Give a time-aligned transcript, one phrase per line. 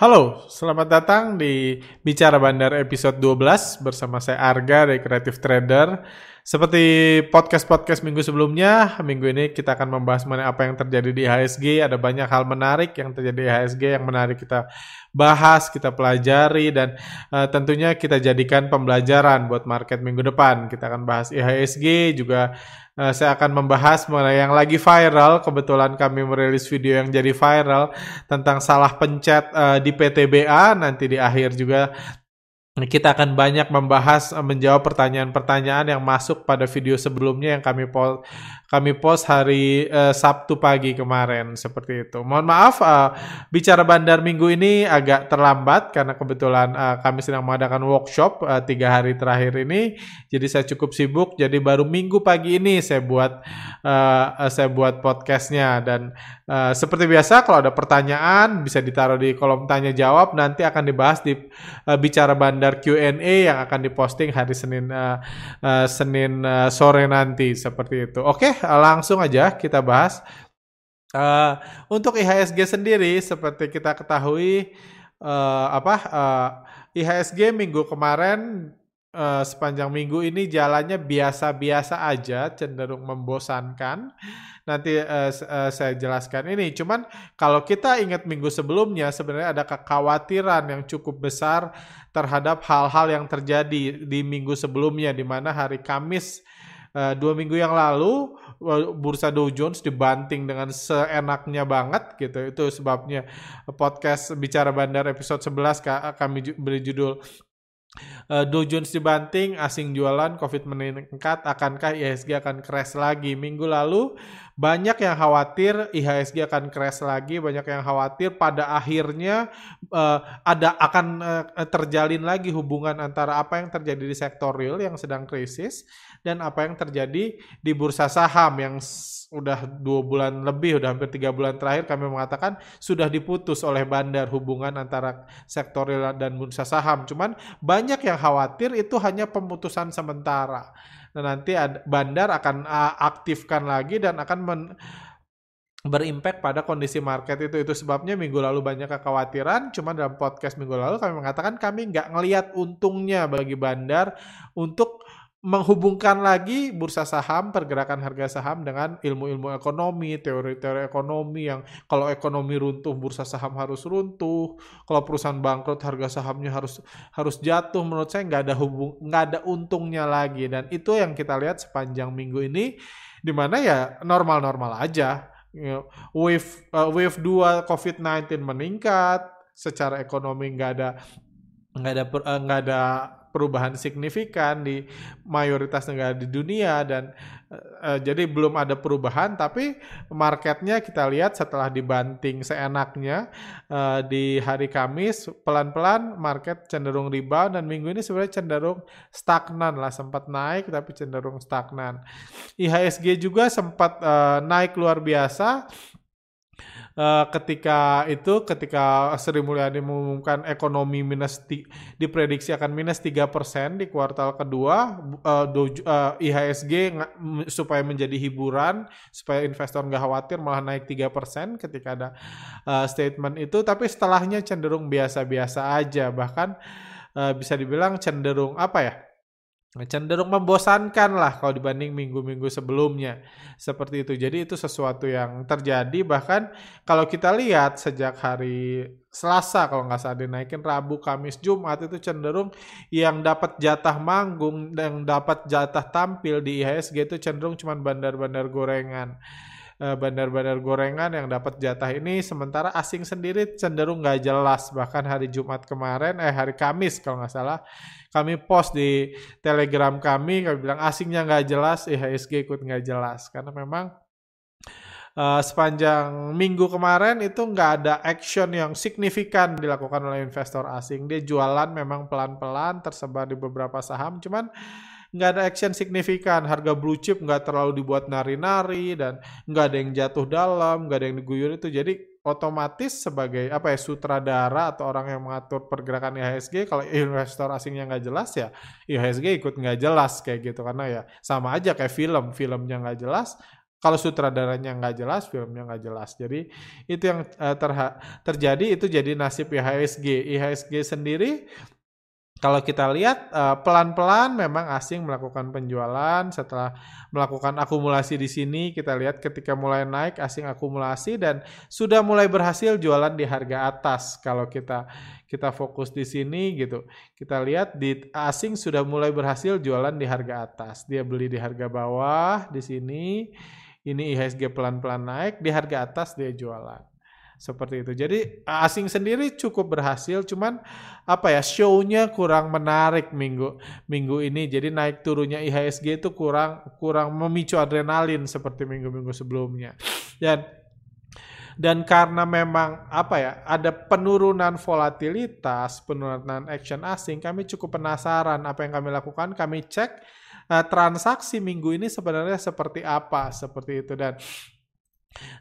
[0.00, 5.88] Halo, selamat datang di Bicara Bandar episode 12 bersama saya Arga dari Creative Trader.
[6.50, 6.82] Seperti
[7.30, 11.78] podcast-podcast minggu sebelumnya, minggu ini kita akan membahas mengenai apa yang terjadi di IHSG.
[11.78, 14.66] Ada banyak hal menarik yang terjadi di IHSG yang menarik kita
[15.14, 16.98] bahas, kita pelajari, dan
[17.30, 20.66] uh, tentunya kita jadikan pembelajaran buat market minggu depan.
[20.66, 22.58] Kita akan bahas IHSG, juga
[22.98, 25.46] uh, saya akan membahas mengenai yang lagi viral.
[25.46, 27.94] Kebetulan kami merilis video yang jadi viral
[28.26, 30.74] tentang salah pencet uh, di PTBA.
[30.74, 31.94] Nanti di akhir juga
[32.86, 37.88] kita akan banyak membahas menjawab pertanyaan-pertanyaan yang masuk pada video sebelumnya yang kami
[38.70, 42.22] kami post hari uh, Sabtu pagi kemarin seperti itu.
[42.22, 43.10] Mohon maaf uh,
[43.50, 48.94] bicara bandar minggu ini agak terlambat karena kebetulan uh, kami sedang mengadakan workshop uh, tiga
[48.94, 49.98] hari terakhir ini,
[50.30, 51.34] jadi saya cukup sibuk.
[51.34, 53.42] Jadi baru minggu pagi ini saya buat
[53.82, 56.14] uh, saya buat podcastnya dan
[56.46, 61.26] uh, seperti biasa kalau ada pertanyaan bisa ditaruh di kolom tanya jawab nanti akan dibahas
[61.26, 65.18] di uh, bicara bandar Q&A yang akan diposting hari Senin uh,
[65.58, 68.22] uh, Senin uh, sore nanti seperti itu.
[68.22, 68.46] Oke.
[68.46, 68.59] Okay?
[68.64, 70.20] Langsung aja kita bahas.
[71.10, 71.58] Uh,
[71.90, 74.70] untuk IHSG sendiri, seperti kita ketahui,
[75.18, 76.48] uh, apa uh,
[76.94, 78.70] IHSG minggu kemarin
[79.14, 84.14] uh, sepanjang minggu ini jalannya biasa-biasa aja, cenderung membosankan.
[84.66, 86.70] Nanti uh, uh, saya jelaskan ini.
[86.70, 91.74] Cuman kalau kita ingat minggu sebelumnya, sebenarnya ada kekhawatiran yang cukup besar
[92.14, 96.42] terhadap hal-hal yang terjadi di minggu sebelumnya, di mana hari Kamis
[96.94, 98.34] uh, dua minggu yang lalu
[99.00, 102.52] bursa Dow Jones dibanting dengan seenaknya banget gitu.
[102.52, 103.24] Itu sebabnya
[103.72, 107.16] podcast bicara bandar episode 11 kami beri judul
[108.30, 113.34] uh, Dow Jones dibanting, asing jualan, Covid meningkat, akankah IHSG akan crash lagi?
[113.34, 114.14] Minggu lalu
[114.60, 119.48] banyak yang khawatir IHSG akan crash lagi, banyak yang khawatir pada akhirnya
[119.90, 124.94] uh, ada akan uh, terjalin lagi hubungan antara apa yang terjadi di sektor real yang
[125.00, 125.88] sedang krisis
[126.20, 128.74] dan apa yang terjadi di bursa saham yang
[129.30, 134.26] udah dua bulan lebih, udah hampir tiga bulan terakhir kami mengatakan sudah diputus oleh bandar
[134.34, 137.06] hubungan antara sektor real dan bursa saham.
[137.06, 140.74] Cuman banyak yang khawatir itu hanya pemutusan sementara.
[141.14, 141.54] Nah, nanti
[141.86, 142.66] bandar akan
[142.98, 144.60] aktifkan lagi dan akan men,
[145.80, 150.76] berimpact pada kondisi market itu itu sebabnya minggu lalu banyak kekhawatiran cuman dalam podcast minggu
[150.76, 154.12] lalu kami mengatakan kami nggak ngelihat untungnya bagi bandar
[154.52, 154.99] untuk
[155.40, 162.60] menghubungkan lagi bursa saham, pergerakan harga saham dengan ilmu-ilmu ekonomi, teori-teori ekonomi yang kalau ekonomi
[162.60, 166.84] runtuh bursa saham harus runtuh, kalau perusahaan bangkrut harga sahamnya harus
[167.16, 167.80] harus jatuh.
[167.80, 172.12] Menurut saya nggak ada hubung, nggak ada untungnya lagi dan itu yang kita lihat sepanjang
[172.12, 172.76] minggu ini,
[173.24, 175.32] di mana ya normal-normal aja.
[176.14, 179.24] wave uh, wave 2 COVID-19 meningkat,
[179.56, 181.00] secara ekonomi nggak ada
[181.74, 182.82] nggak ada uh, nggak ada
[183.30, 184.84] perubahan signifikan di
[185.24, 187.14] mayoritas negara di dunia dan
[187.50, 189.78] uh, jadi belum ada perubahan tapi
[190.10, 193.30] marketnya kita lihat setelah dibanting seenaknya
[193.70, 198.82] uh, di hari Kamis pelan-pelan market cenderung rebound dan minggu ini sebenarnya cenderung
[199.14, 202.02] stagnan lah sempat naik tapi cenderung stagnan.
[202.58, 205.70] IHSG juga sempat uh, naik luar biasa
[206.96, 211.66] uh, ketika itu ketika Sri Mulyani mengumumkan ekonomi minus ti,
[212.00, 216.96] diprediksi akan minus tiga persen di kuartal kedua uh, do, uh, IHSG
[217.50, 222.08] supaya menjadi hiburan supaya investor nggak khawatir malah naik tiga persen ketika ada
[222.64, 223.60] uh, statement itu.
[223.60, 226.08] Tapi setelahnya cenderung biasa-biasa aja.
[226.08, 226.48] Bahkan
[227.18, 228.94] uh, bisa dibilang cenderung apa ya
[229.70, 233.22] cenderung membosankan lah kalau dibanding minggu-minggu sebelumnya.
[233.54, 234.18] Seperti itu.
[234.18, 236.02] Jadi itu sesuatu yang terjadi.
[236.02, 236.42] Bahkan
[236.82, 242.54] kalau kita lihat sejak hari Selasa kalau nggak salah dinaikin Rabu Kamis Jumat itu cenderung
[242.94, 249.18] yang dapat jatah manggung dan dapat jatah tampil di IHSG itu cenderung cuma bandar-bandar gorengan
[249.80, 254.68] bandar-bandar gorengan yang dapat jatah ini sementara asing sendiri cenderung nggak jelas.
[254.68, 257.64] Bahkan hari Jumat kemarin eh hari Kamis kalau nggak salah
[258.12, 261.88] kami post di telegram kami kami bilang asingnya nggak jelas.
[261.88, 263.32] IHSG ikut nggak jelas.
[263.32, 263.88] Karena memang
[265.16, 271.08] uh, sepanjang minggu kemarin itu nggak ada action yang signifikan dilakukan oleh investor asing.
[271.08, 274.20] Dia jualan memang pelan-pelan tersebar di beberapa saham.
[274.20, 274.50] Cuman
[275.10, 279.90] nggak ada action signifikan harga blue chip nggak terlalu dibuat nari-nari dan nggak ada yang
[279.90, 285.16] jatuh dalam nggak ada yang diguyur itu jadi otomatis sebagai apa ya sutradara atau orang
[285.16, 288.48] yang mengatur pergerakan IHSG kalau investor asingnya nggak jelas ya
[288.86, 293.34] IHSG ikut nggak jelas kayak gitu karena ya sama aja kayak film filmnya nggak jelas
[293.80, 296.12] Kalau sutradaranya nggak jelas, filmnya nggak jelas.
[296.12, 296.52] Jadi
[296.84, 297.56] itu yang uh,
[298.20, 300.36] terjadi itu jadi nasib IHSG.
[300.36, 301.48] IHSG sendiri
[302.40, 306.24] kalau kita lihat eh, pelan-pelan memang asing melakukan penjualan.
[306.32, 306.72] Setelah
[307.12, 312.80] melakukan akumulasi di sini kita lihat ketika mulai naik asing akumulasi dan sudah mulai berhasil
[312.80, 314.16] jualan di harga atas.
[314.24, 314.88] Kalau kita
[315.28, 316.82] kita fokus di sini gitu
[317.14, 320.88] kita lihat di asing sudah mulai berhasil jualan di harga atas.
[320.88, 323.28] Dia beli di harga bawah di sini
[323.84, 326.89] ini IHSG pelan-pelan naik di harga atas dia jualan
[327.40, 327.96] seperti itu.
[327.96, 330.60] Jadi asing sendiri cukup berhasil, cuman
[331.08, 333.56] apa ya show-nya kurang menarik minggu
[333.88, 334.44] minggu ini.
[334.44, 339.72] Jadi naik turunnya IHSG itu kurang kurang memicu adrenalin seperti minggu-minggu sebelumnya.
[340.20, 340.44] Dan
[341.56, 348.68] dan karena memang apa ya ada penurunan volatilitas, penurunan action asing, kami cukup penasaran apa
[348.68, 349.32] yang kami lakukan.
[349.32, 349.90] Kami cek
[350.52, 354.20] uh, transaksi minggu ini sebenarnya seperti apa, seperti itu dan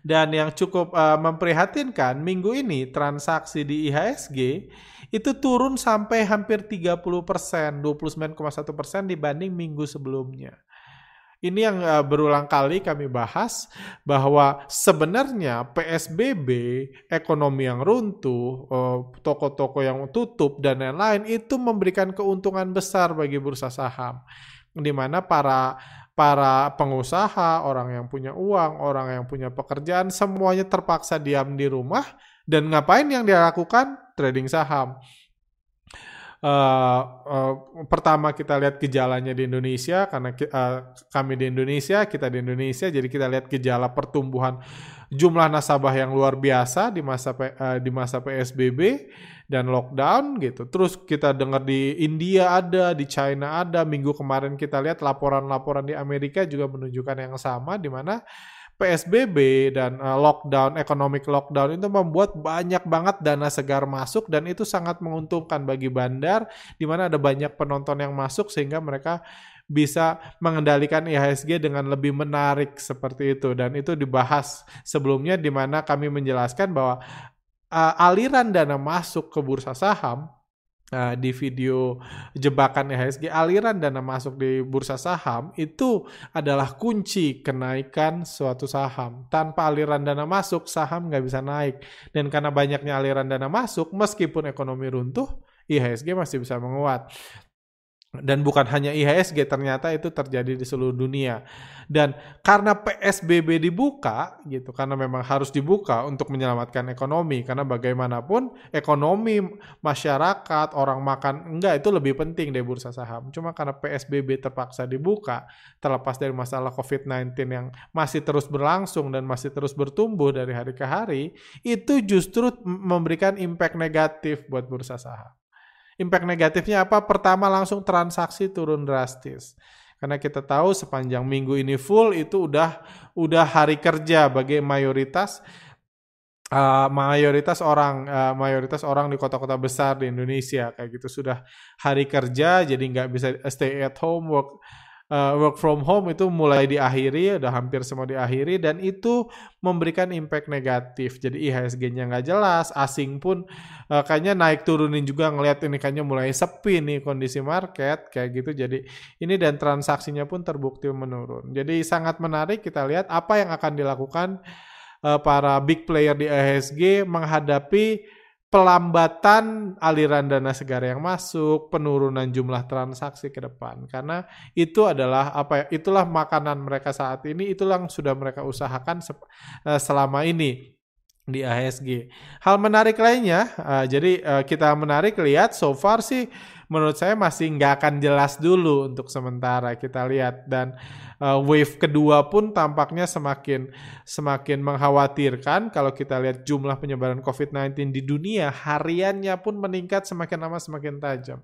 [0.02, 4.70] dan yang cukup uh, memprihatinkan, minggu ini transaksi di IHSG
[5.10, 8.36] itu turun sampai hampir 30 persen, 29,1
[8.74, 10.58] persen dibanding minggu sebelumnya.
[11.40, 13.72] Ini yang uh, berulang kali kami bahas
[14.04, 16.50] bahwa sebenarnya PSBB,
[17.08, 23.72] ekonomi yang runtuh, toko toko-toko yang tutup dan lain-lain itu memberikan keuntungan besar bagi bursa
[23.72, 24.20] saham,
[24.76, 25.80] di mana para
[26.20, 32.04] para pengusaha, orang yang punya uang, orang yang punya pekerjaan, semuanya terpaksa diam di rumah
[32.44, 33.96] dan ngapain yang dia lakukan?
[34.20, 35.00] Trading saham.
[36.40, 37.54] Uh, uh,
[37.88, 43.08] pertama kita lihat gejalanya di Indonesia karena uh, kami di Indonesia, kita di Indonesia, jadi
[43.08, 44.60] kita lihat gejala pertumbuhan
[45.08, 49.08] jumlah nasabah yang luar biasa di masa uh, di masa PSBB
[49.50, 50.70] dan lockdown gitu.
[50.70, 53.82] Terus kita dengar di India ada, di China ada.
[53.82, 58.22] Minggu kemarin kita lihat laporan-laporan di Amerika juga menunjukkan yang sama di mana
[58.80, 59.38] PSBB
[59.76, 65.04] dan uh, lockdown, economic lockdown itu membuat banyak banget dana segar masuk dan itu sangat
[65.04, 66.48] menguntungkan bagi bandar
[66.80, 69.20] di mana ada banyak penonton yang masuk sehingga mereka
[69.68, 76.08] bisa mengendalikan IHSG dengan lebih menarik seperti itu dan itu dibahas sebelumnya di mana kami
[76.08, 77.04] menjelaskan bahwa
[77.70, 80.30] uh, aliran dana masuk ke bursa saham
[80.94, 82.02] uh, di video
[82.34, 89.30] jebakan IHSG, aliran dana masuk di bursa saham itu adalah kunci kenaikan suatu saham.
[89.30, 91.82] Tanpa aliran dana masuk, saham nggak bisa naik.
[92.14, 95.30] Dan karena banyaknya aliran dana masuk, meskipun ekonomi runtuh,
[95.70, 97.14] IHSG masih bisa menguat
[98.10, 101.46] dan bukan hanya IHSG ternyata itu terjadi di seluruh dunia.
[101.86, 109.42] Dan karena PSBB dibuka gitu karena memang harus dibuka untuk menyelamatkan ekonomi karena bagaimanapun ekonomi
[109.82, 113.30] masyarakat orang makan enggak itu lebih penting dari bursa saham.
[113.30, 115.46] Cuma karena PSBB terpaksa dibuka
[115.78, 120.86] terlepas dari masalah COVID-19 yang masih terus berlangsung dan masih terus bertumbuh dari hari ke
[120.86, 125.39] hari itu justru memberikan impact negatif buat bursa saham
[126.00, 127.04] Impact negatifnya apa?
[127.04, 129.60] Pertama langsung transaksi turun drastis.
[130.00, 132.80] Karena kita tahu sepanjang minggu ini full itu udah
[133.20, 135.44] udah hari kerja bagi mayoritas
[136.54, 141.46] uh, mayoritas orang uh, mayoritas orang di kota-kota besar di Indonesia kayak gitu sudah
[141.82, 144.64] hari kerja jadi nggak bisa stay at home work
[145.10, 149.28] uh, work from home itu mulai diakhiri, udah hampir semua diakhiri dan itu
[149.60, 151.18] memberikan impact negatif.
[151.20, 153.44] Jadi IHSG-nya nggak jelas, asing pun
[153.90, 158.52] uh, kayaknya naik turunin juga ngelihat ini kayaknya mulai sepi nih kondisi market kayak gitu.
[158.56, 158.86] Jadi
[159.20, 161.52] ini dan transaksinya pun terbukti menurun.
[161.52, 164.30] Jadi sangat menarik kita lihat apa yang akan dilakukan
[165.04, 168.19] uh, para big player di IHSG menghadapi
[168.50, 173.86] pelambatan aliran dana segar yang masuk, penurunan jumlah transaksi ke depan.
[173.86, 174.26] Karena
[174.58, 175.66] itu adalah apa ya?
[175.80, 180.80] Itulah makanan mereka saat ini, itulah yang sudah mereka usahakan eh, selama ini
[181.30, 182.10] di ASG.
[182.42, 186.26] Hal menarik lainnya, uh, jadi uh, kita menarik lihat so far sih
[186.70, 190.78] menurut saya masih nggak akan jelas dulu untuk sementara kita lihat dan
[191.18, 193.74] uh, wave kedua pun tampaknya semakin
[194.06, 200.62] semakin mengkhawatirkan kalau kita lihat jumlah penyebaran COVID-19 di dunia hariannya pun meningkat semakin lama
[200.62, 201.42] semakin tajam.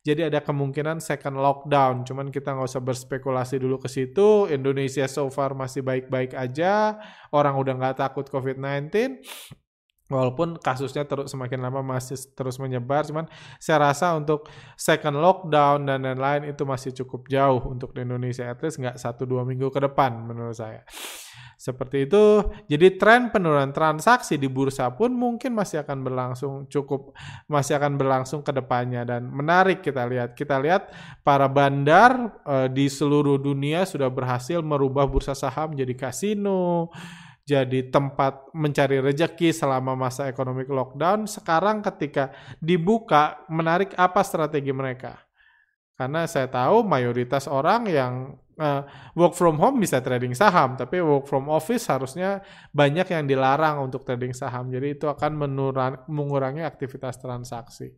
[0.00, 2.08] Jadi ada kemungkinan second lockdown.
[2.08, 4.48] Cuman kita nggak usah berspekulasi dulu ke situ.
[4.48, 6.96] Indonesia so far masih baik-baik aja.
[7.28, 9.20] Orang udah nggak takut COVID-19
[10.10, 13.30] Walaupun kasusnya terus semakin lama masih terus menyebar, cuman
[13.62, 18.58] saya rasa untuk second lockdown dan lain-lain itu masih cukup jauh untuk di Indonesia, at
[18.58, 20.82] least nggak satu dua minggu ke depan menurut saya.
[21.60, 22.40] Seperti itu,
[22.72, 27.12] jadi tren penurunan transaksi di bursa pun mungkin masih akan berlangsung cukup,
[27.52, 30.32] masih akan berlangsung ke depannya dan menarik kita lihat.
[30.32, 30.88] Kita lihat
[31.20, 36.88] para bandar uh, di seluruh dunia sudah berhasil merubah bursa saham jadi kasino,
[37.50, 41.26] jadi tempat mencari rejeki selama masa ekonomi lockdown.
[41.26, 42.30] Sekarang ketika
[42.62, 45.18] dibuka, menarik apa strategi mereka?
[45.98, 48.82] Karena saya tahu mayoritas orang yang uh,
[49.18, 52.40] work from home bisa trading saham, tapi work from office harusnya
[52.72, 54.70] banyak yang dilarang untuk trading saham.
[54.70, 55.36] Jadi itu akan
[56.08, 57.92] mengurangi aktivitas transaksi.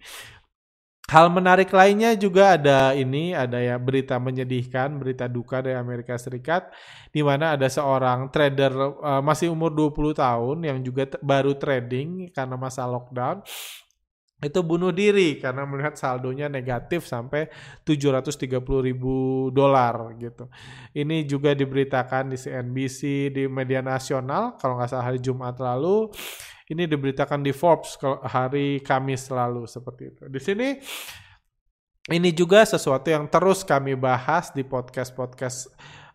[1.12, 6.72] Hal menarik lainnya juga ada ini, ada ya berita menyedihkan, berita duka dari Amerika Serikat,
[7.12, 12.56] di mana ada seorang trader uh, masih umur 20 tahun yang juga baru trading karena
[12.56, 13.44] masa lockdown,
[14.40, 17.52] itu bunuh diri karena melihat saldonya negatif sampai
[17.84, 18.48] 730
[18.80, 20.48] ribu dolar gitu.
[20.96, 26.08] Ini juga diberitakan di CNBC, di media nasional, kalau nggak salah hari Jumat lalu,
[26.70, 30.22] ini diberitakan di Forbes hari Kamis lalu seperti itu.
[30.30, 30.68] Di sini
[32.10, 35.70] ini juga sesuatu yang terus kami bahas di podcast-podcast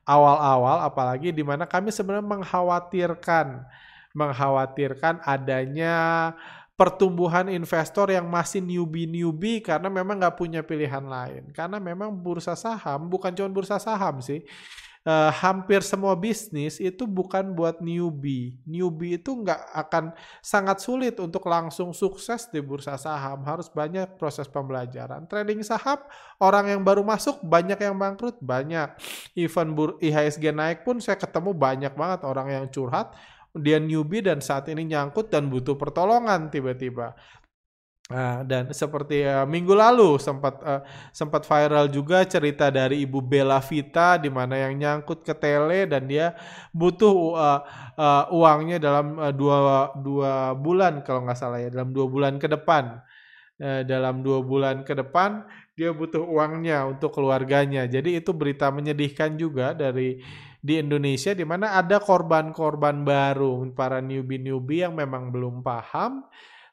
[0.07, 3.67] awal-awal apalagi di mana kami sebenarnya mengkhawatirkan
[4.15, 6.31] mengkhawatirkan adanya
[6.77, 11.49] pertumbuhan investor yang masih newbie-newbie karena memang nggak punya pilihan lain.
[11.49, 14.45] Karena memang bursa saham bukan cuma bursa saham sih
[15.07, 18.59] uh, hampir semua bisnis itu bukan buat newbie.
[18.67, 20.11] Newbie itu nggak akan
[20.43, 23.47] sangat sulit untuk langsung sukses di bursa saham.
[23.47, 25.23] Harus banyak proses pembelajaran.
[25.31, 26.03] Trading saham,
[26.43, 28.91] orang yang baru masuk banyak yang bangkrut, banyak.
[29.39, 29.71] Even
[30.03, 33.15] IHSG naik pun saya ketemu banyak banget orang yang curhat.
[33.57, 37.17] Dia newbie dan saat ini nyangkut dan butuh pertolongan tiba-tiba.
[38.07, 40.79] Uh, dan seperti uh, minggu lalu sempat uh,
[41.11, 46.07] sempat viral juga cerita dari Ibu Bella Vita di mana yang nyangkut ke tele dan
[46.07, 46.31] dia
[46.71, 47.59] butuh uh,
[47.99, 52.47] uh, uangnya dalam uh, dua dua bulan kalau nggak salah ya dalam dua bulan ke
[52.47, 53.03] depan.
[53.59, 55.43] Uh, dalam dua bulan ke depan
[55.75, 57.91] dia butuh uangnya untuk keluarganya.
[57.91, 60.23] Jadi itu berita menyedihkan juga dari
[60.63, 66.23] di Indonesia di mana ada korban-korban baru para newbie-newbie yang memang belum paham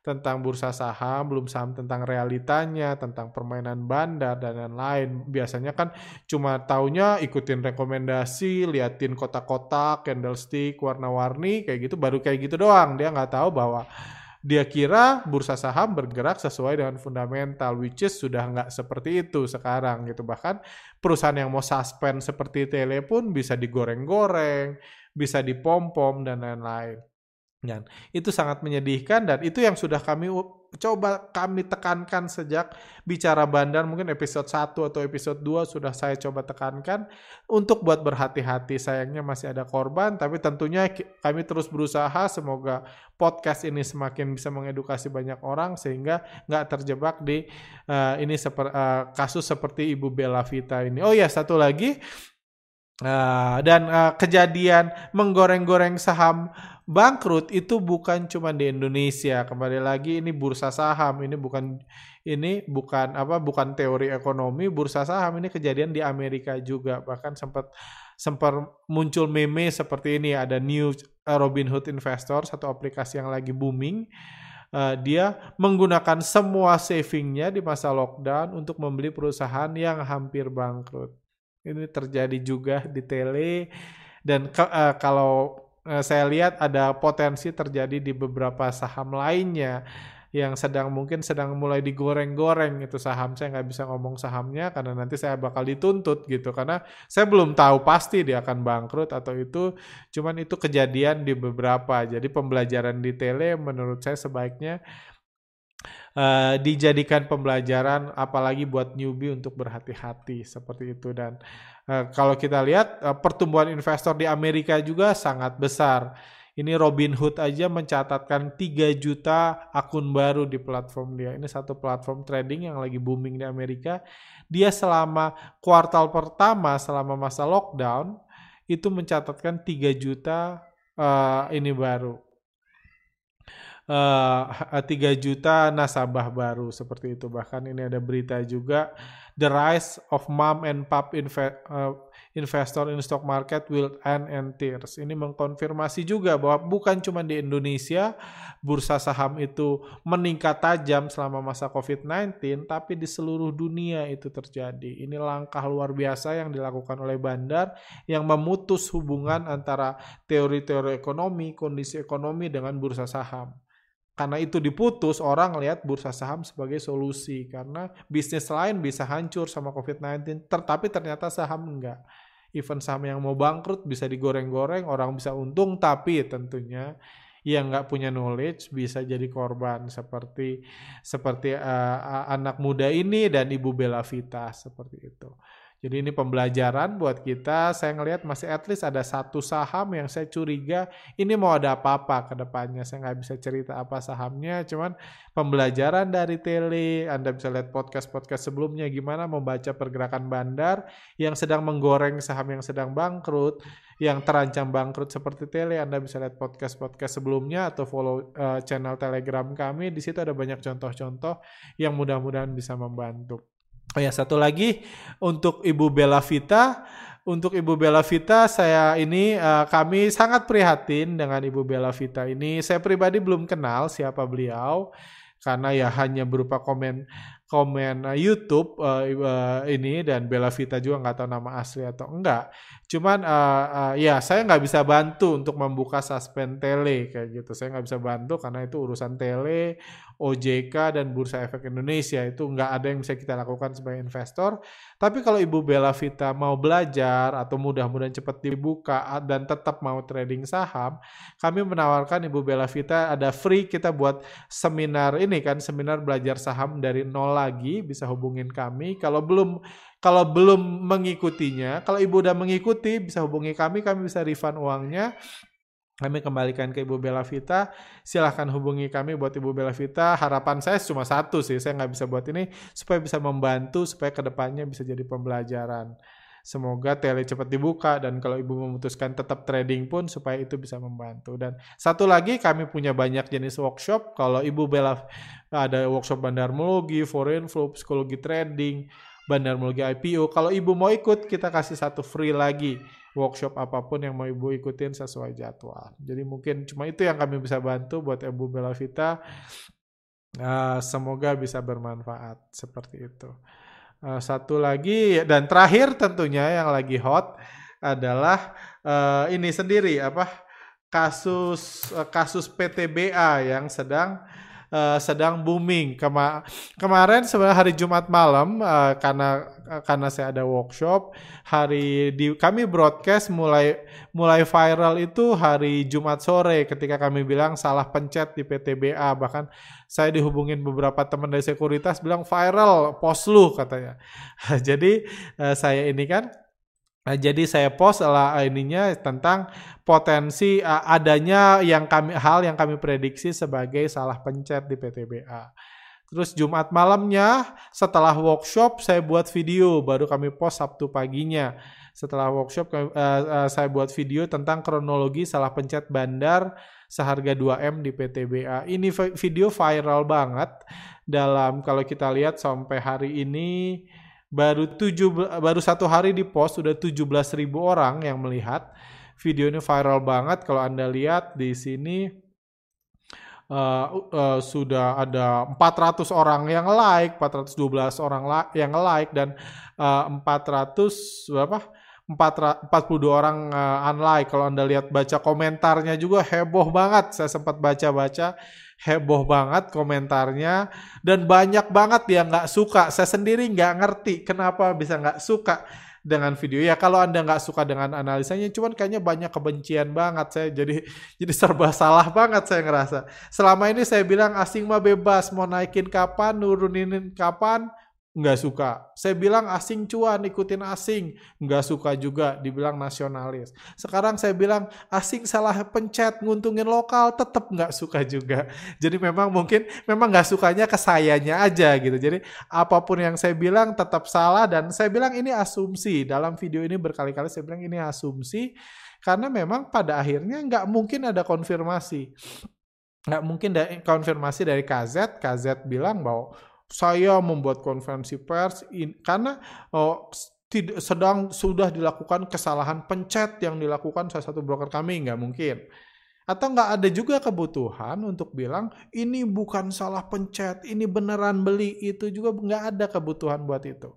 [0.05, 5.25] tentang bursa saham, belum saham tentang realitanya, tentang permainan bandar dan lain-lain.
[5.25, 5.97] Biasanya kan
[6.29, 13.01] cuma taunya ikutin rekomendasi, liatin kotak-kotak, candlestick, warna-warni, kayak gitu, baru kayak gitu doang.
[13.01, 13.89] Dia nggak tahu bahwa
[14.45, 20.05] dia kira bursa saham bergerak sesuai dengan fundamental, which is sudah nggak seperti itu sekarang
[20.05, 20.21] gitu.
[20.21, 20.61] Bahkan
[21.01, 24.77] perusahaan yang mau suspend seperti tele pun bisa digoreng-goreng,
[25.17, 27.14] bisa dipom-pom dan lain-lain.
[27.65, 30.29] Dan itu sangat menyedihkan dan itu yang sudah kami
[30.77, 32.75] coba kami tekankan sejak
[33.07, 37.07] bicara bandar mungkin episode 1 atau episode 2 sudah saya coba tekankan
[37.47, 38.79] untuk buat berhati-hati.
[38.79, 40.91] Sayangnya masih ada korban tapi tentunya
[41.23, 42.27] kami terus berusaha.
[42.29, 47.47] Semoga podcast ini semakin bisa mengedukasi banyak orang sehingga nggak terjebak di
[47.89, 51.01] uh, ini seper, uh, kasus seperti Ibu Bella Vita ini.
[51.01, 51.97] Oh ya satu lagi.
[53.03, 56.47] Uh, dan uh, kejadian menggoreng-goreng saham
[56.85, 59.43] bangkrut itu bukan cuma di Indonesia.
[59.49, 61.81] Kembali lagi ini bursa saham, ini bukan
[62.25, 67.01] ini bukan apa bukan teori ekonomi, bursa saham ini kejadian di Amerika juga.
[67.01, 67.73] Bahkan sempat
[68.21, 68.53] sempat
[68.87, 74.07] muncul meme seperti ini ada new eh, Robinhood Investor satu aplikasi yang lagi booming.
[74.75, 81.15] Uh, dia menggunakan semua savingnya di masa lockdown untuk membeli perusahaan yang hampir bangkrut.
[81.63, 83.71] Ini terjadi juga di tele
[84.27, 89.85] dan ke, uh, kalau Eh, saya lihat ada potensi terjadi di beberapa saham lainnya
[90.35, 93.39] yang sedang mungkin sedang mulai digoreng-goreng itu saham.
[93.39, 96.51] Saya nggak bisa ngomong sahamnya karena nanti saya bakal dituntut gitu.
[96.51, 99.79] Karena saya belum tahu pasti dia akan bangkrut atau itu
[100.11, 102.03] cuman itu kejadian di beberapa.
[102.03, 104.83] Jadi pembelajaran di tele menurut saya sebaiknya
[106.17, 111.39] uh, dijadikan pembelajaran apalagi buat newbie untuk berhati-hati seperti itu dan
[111.91, 116.17] uh, kalau kita lihat uh, pertumbuhan investor di Amerika juga sangat besar.
[116.55, 121.35] Ini Robinhood aja mencatatkan 3 juta akun baru di platform dia.
[121.35, 123.99] Ini satu platform trading yang lagi booming di Amerika.
[124.47, 128.23] Dia selama kuartal pertama selama masa lockdown
[128.71, 130.63] itu mencatatkan 3 juta
[130.95, 132.24] uh, ini baru
[133.89, 137.27] eh, 3 juta nasabah baru seperti itu.
[137.29, 138.93] Bahkan ini ada berita juga
[139.35, 141.95] the rise of mom and pop inve- uh,
[142.35, 144.99] investor in stock market will end and tears.
[144.99, 148.15] Ini mengkonfirmasi juga bahwa bukan cuma di Indonesia
[148.63, 155.07] bursa saham itu meningkat tajam selama masa COVID-19, tapi di seluruh dunia itu terjadi.
[155.07, 157.75] Ini langkah luar biasa yang dilakukan oleh bandar
[158.11, 163.64] yang memutus hubungan antara teori-teori ekonomi, kondisi ekonomi dengan bursa saham
[164.15, 169.75] karena itu diputus, orang lihat bursa saham sebagai solusi karena bisnis lain bisa hancur sama
[169.75, 171.99] COVID-19, tetapi ternyata saham enggak.
[172.55, 176.95] Event saham yang mau bangkrut bisa digoreng-goreng, orang bisa untung, tapi tentunya
[177.45, 180.65] yang nggak punya knowledge bisa jadi korban seperti
[181.05, 185.29] seperti uh, anak muda ini dan Ibu Bella Vita seperti itu.
[185.85, 187.77] Jadi ini pembelajaran buat kita.
[187.77, 190.89] Saya ngelihat masih at least ada satu saham yang saya curiga
[191.21, 192.89] ini mau ada apa-apa ke depannya.
[192.89, 194.97] Saya nggak bisa cerita apa sahamnya, cuman
[195.37, 197.05] pembelajaran dari tele.
[197.05, 200.89] Anda bisa lihat podcast-podcast sebelumnya gimana membaca pergerakan bandar
[201.21, 203.61] yang sedang menggoreng saham yang sedang bangkrut,
[204.01, 205.77] yang terancam bangkrut seperti tele.
[205.77, 209.93] Anda bisa lihat podcast-podcast sebelumnya atau follow uh, channel Telegram kami.
[209.93, 211.45] Di situ ada banyak contoh-contoh
[211.77, 213.54] yang mudah-mudahan bisa membantu.
[213.95, 214.83] Oh ya, satu lagi
[215.23, 216.83] untuk Ibu Bella Vita.
[217.25, 222.59] Untuk Ibu Bella Vita, saya ini uh, kami sangat prihatin dengan Ibu Bella Vita ini.
[222.59, 224.93] Saya pribadi belum kenal siapa beliau
[225.41, 227.05] karena ya hanya berupa komen
[227.45, 232.11] komen uh, YouTube uh, uh, ini dan Bella Vita juga nggak tahu nama asli atau
[232.11, 232.51] enggak.
[232.89, 237.53] Cuman uh, uh, ya saya nggak bisa bantu untuk membuka suspend tele kayak gitu.
[237.53, 239.79] Saya nggak bisa bantu karena itu urusan tele,
[240.19, 244.63] OJK dan Bursa Efek Indonesia itu nggak ada yang bisa kita lakukan sebagai investor.
[244.99, 250.47] Tapi kalau Ibu Bella Vita mau belajar atau mudah-mudahan cepat dibuka dan tetap mau trading
[250.47, 250.99] saham,
[251.39, 256.79] kami menawarkan Ibu Bella Vita ada free kita buat seminar ini kan seminar belajar saham
[256.79, 258.97] dari nol lagi bisa hubungin kami.
[258.99, 259.63] Kalau belum
[260.05, 265.17] kalau belum mengikutinya, kalau Ibu udah mengikuti bisa hubungi kami, kami bisa refund uangnya
[265.95, 267.71] kami kembalikan ke Ibu Bella Vita.
[268.03, 270.19] Silahkan hubungi kami buat Ibu Bella Vita.
[270.19, 274.19] Harapan saya cuma satu sih, saya nggak bisa buat ini supaya bisa membantu supaya ke
[274.19, 275.95] depannya bisa jadi pembelajaran.
[276.45, 281.41] Semoga tele cepat dibuka dan kalau ibu memutuskan tetap trading pun supaya itu bisa membantu.
[281.41, 284.13] Dan satu lagi kami punya banyak jenis workshop.
[284.13, 285.09] Kalau ibu Bella
[285.49, 288.85] ada workshop bandarmologi, foreign flow, psikologi trading,
[289.25, 290.29] bandarmologi IPO.
[290.37, 292.77] Kalau ibu mau ikut kita kasih satu free lagi
[293.15, 295.95] workshop apa pun yang mau Ibu ikutin sesuai jadwal.
[296.03, 299.23] Jadi mungkin cuma itu yang kami bisa bantu buat Ibu Bella Vita.
[300.35, 303.31] Uh, semoga bisa bermanfaat seperti itu.
[304.03, 307.39] Uh, satu lagi dan terakhir tentunya yang lagi hot
[307.79, 308.51] adalah
[308.83, 310.27] uh, ini sendiri apa
[310.91, 314.19] kasus uh, kasus PTBA yang sedang
[314.75, 315.95] uh, sedang booming.
[315.95, 316.43] Kema
[316.75, 319.47] kemarin sebenarnya hari Jumat malam uh, karena
[319.87, 321.15] karena saya ada workshop
[321.47, 327.87] hari di kami broadcast mulai mulai viral itu hari Jumat sore ketika kami bilang salah
[327.89, 329.49] pencet di PTBA bahkan
[329.89, 333.95] saya dihubungin beberapa teman dari sekuritas bilang viral post lu katanya.
[334.69, 335.07] Jadi
[335.39, 336.44] uh, saya ini kan
[337.05, 339.53] Nah, jadi saya post lah ininya tentang
[339.85, 345.53] potensi uh, adanya yang kami hal yang kami prediksi sebagai salah pencet di PTBA.
[346.09, 351.61] Terus Jumat malamnya setelah workshop saya buat video baru kami post Sabtu paginya.
[351.93, 356.57] Setelah workshop uh, uh, saya buat video tentang kronologi salah pencet bandar
[356.89, 358.65] seharga 2M di PTBA.
[358.65, 360.57] Ini video viral banget
[361.05, 363.85] dalam kalau kita lihat sampai hari ini
[364.35, 368.75] baru tujuh baru satu hari di post sudah 17 ribu orang yang melihat.
[369.23, 370.43] Video ini viral banget.
[370.43, 372.11] Kalau anda lihat di sini
[373.47, 378.27] uh, uh, sudah ada 400 orang yang like 412 orang
[378.59, 379.39] yang like dan
[379.79, 381.63] uh, 400 berapa?
[382.05, 384.29] 4, 42 orang uh, unlike.
[384.29, 387.17] Kalau anda lihat baca komentarnya juga heboh banget.
[387.17, 388.35] Saya sempat baca-baca
[388.83, 390.73] heboh banget komentarnya.
[391.05, 392.91] Dan banyak banget yang nggak suka.
[392.91, 395.63] Saya sendiri nggak ngerti kenapa bisa nggak suka
[396.05, 396.61] dengan video.
[396.61, 400.27] Ya kalau anda nggak suka dengan analisanya cuman kayaknya banyak kebencian banget.
[400.37, 400.85] Saya jadi
[401.21, 402.99] jadi serba salah banget saya ngerasa.
[403.33, 405.33] Selama ini saya bilang asing mah bebas.
[405.33, 407.73] Mau naikin kapan nurunin kapan
[408.15, 408.71] nggak suka.
[408.95, 411.19] Saya bilang asing cuan, ikutin asing.
[411.43, 413.51] Nggak suka juga, dibilang nasionalis.
[413.75, 418.47] Sekarang saya bilang asing salah pencet, nguntungin lokal, tetap nggak suka juga.
[418.83, 421.99] Jadi memang mungkin, memang nggak sukanya ke sayanya aja gitu.
[421.99, 426.07] Jadi apa pun yang saya bilang tetap salah dan saya bilang ini asumsi.
[426.07, 428.55] Dalam video ini berkali-kali saya bilang ini asumsi.
[429.03, 432.15] Karena memang pada akhirnya nggak mungkin ada konfirmasi.
[433.05, 435.19] Nggak mungkin ada konfirmasi dari KZ.
[435.19, 436.33] KZ bilang bahwa
[436.71, 439.39] saya membuat konferensi pers in, karena
[439.73, 440.09] oh,
[440.49, 445.65] tidak sedang sudah dilakukan kesalahan pencet yang dilakukan salah satu broker kami nggak mungkin.
[446.25, 451.77] Atau nggak ada juga kebutuhan untuk bilang ini bukan salah pencet ini beneran beli.
[451.85, 453.93] Itu juga nggak ada kebutuhan buat itu.